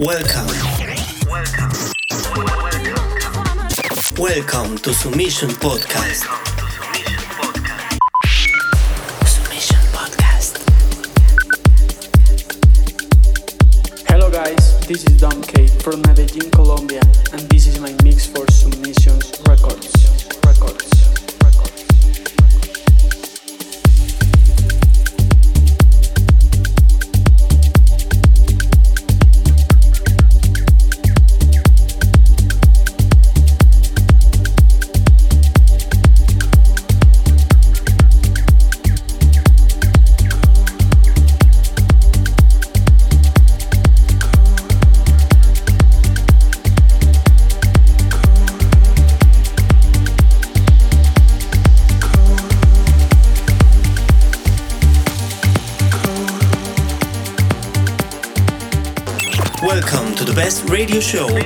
[0.00, 0.46] Welcome.
[4.18, 6.24] Welcome to Submission Podcast.
[9.26, 10.62] Submission Podcast.
[14.08, 17.02] Hello guys, this is Dom K from Medellin, Colombia,
[17.32, 19.92] and this is my mix for Submissions Records.
[19.92, 20.46] Records.
[20.46, 20.91] Records.
[60.92, 61.41] Radio show.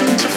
[0.00, 0.29] listen to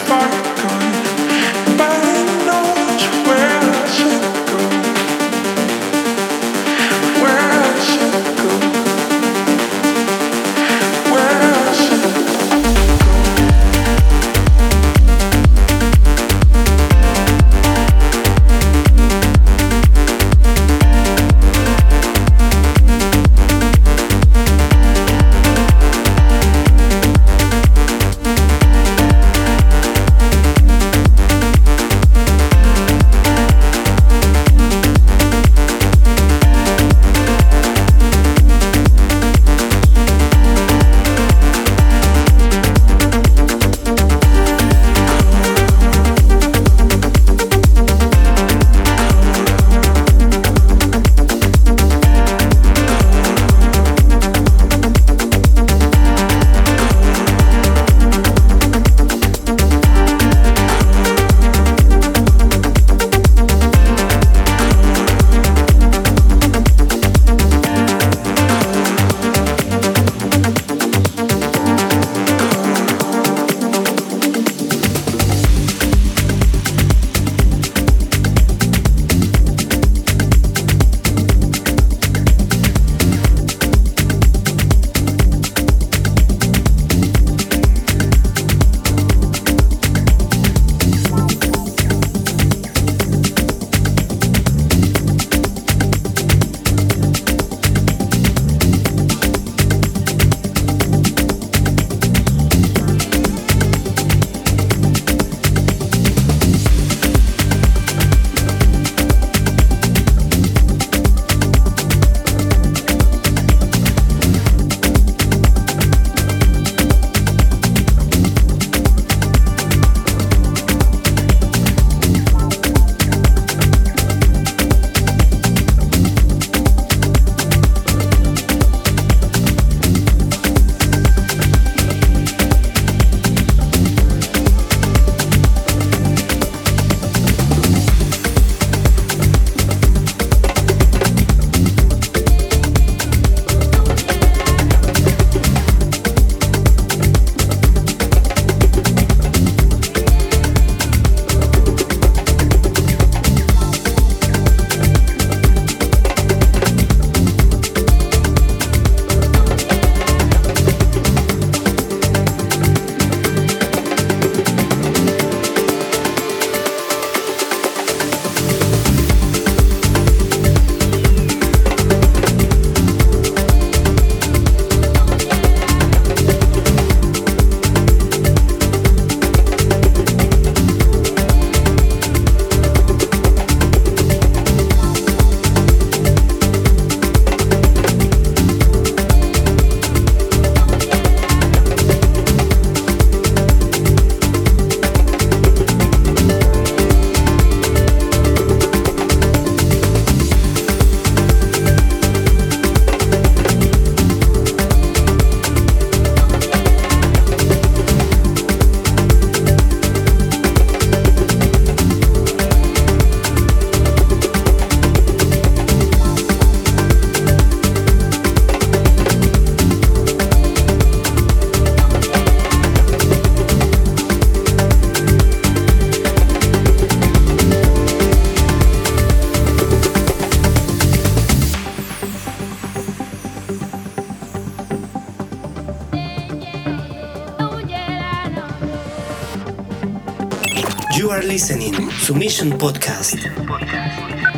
[241.24, 244.33] Listening Submission Podcast.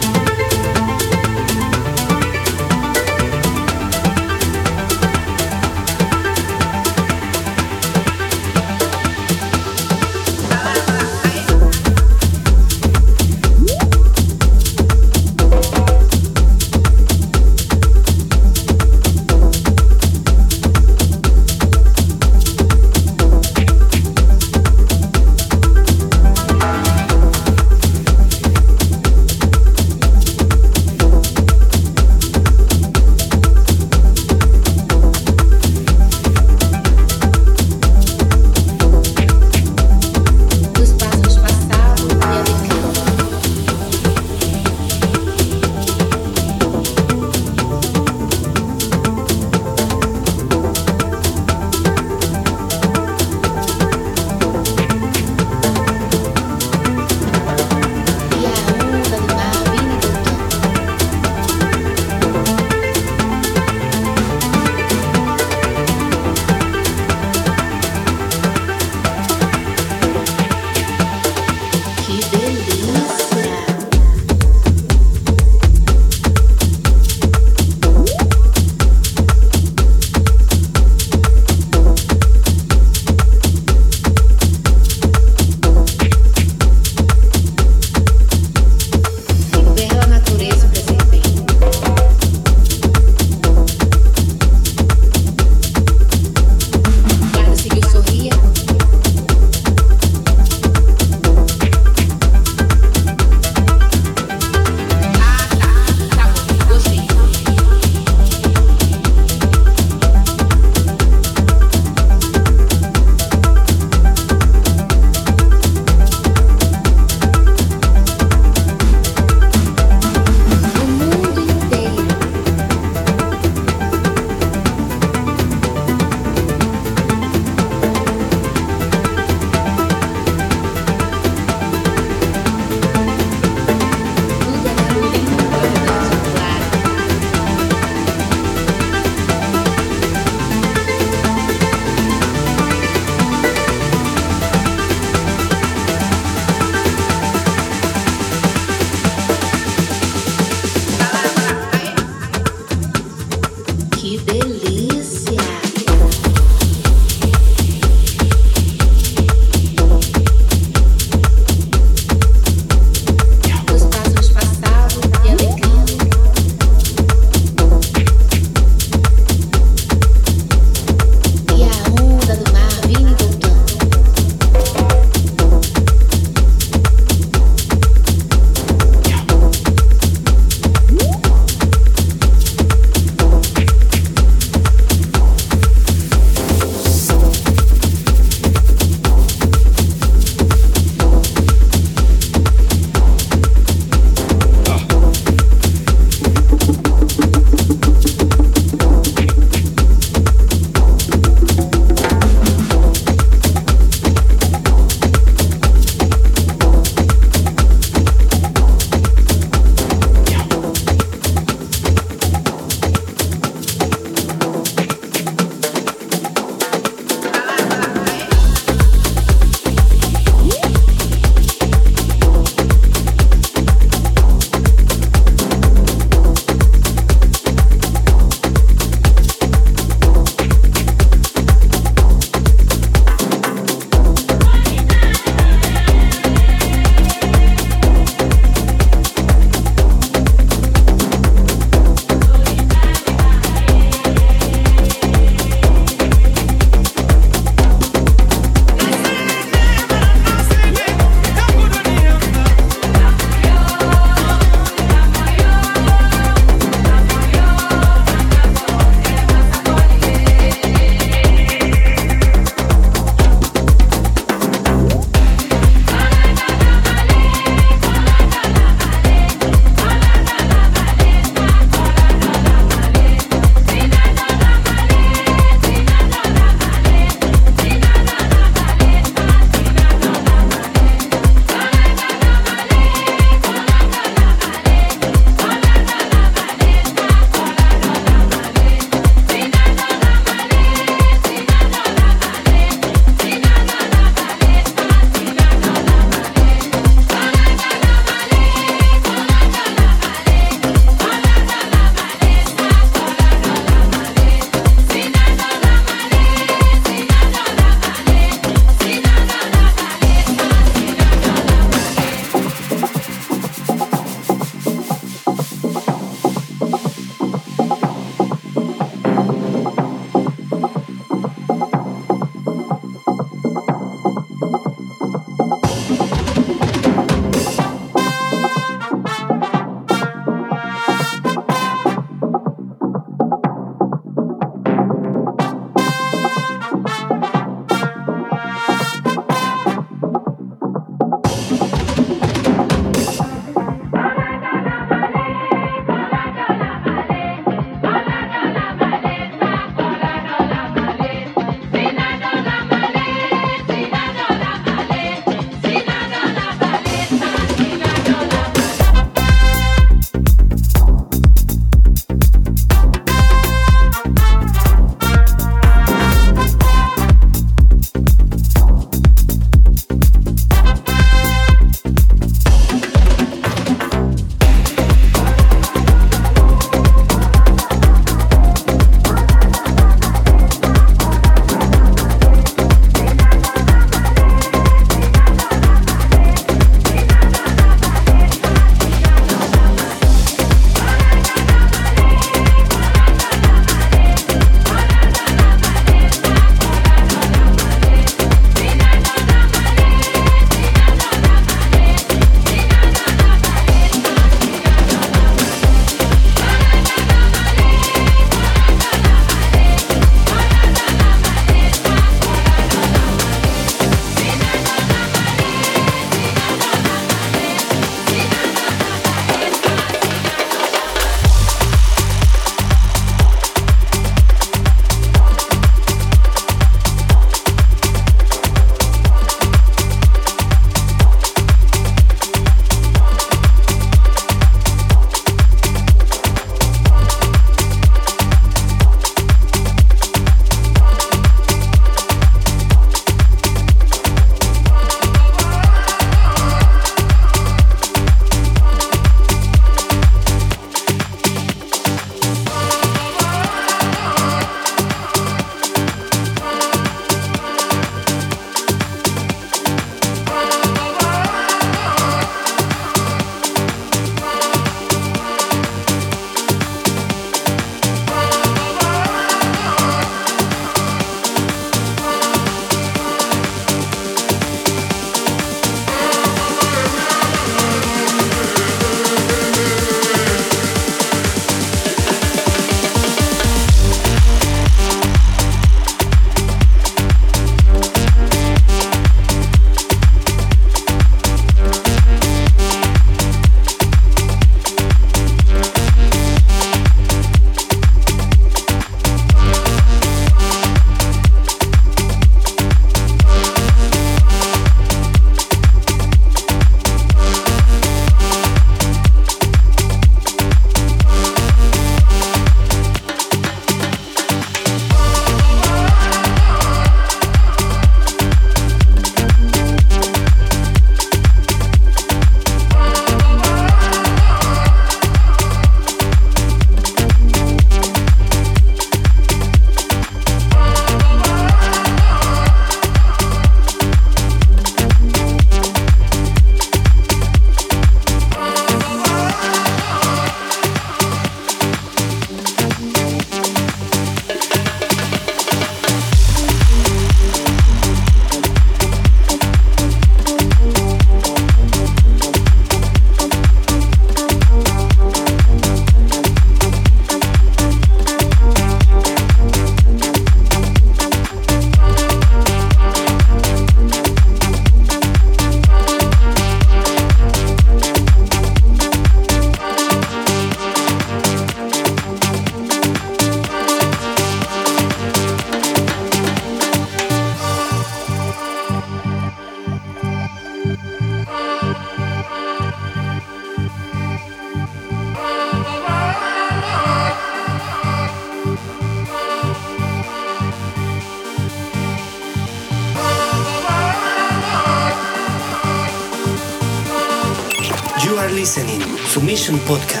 [599.67, 600.00] Podcast.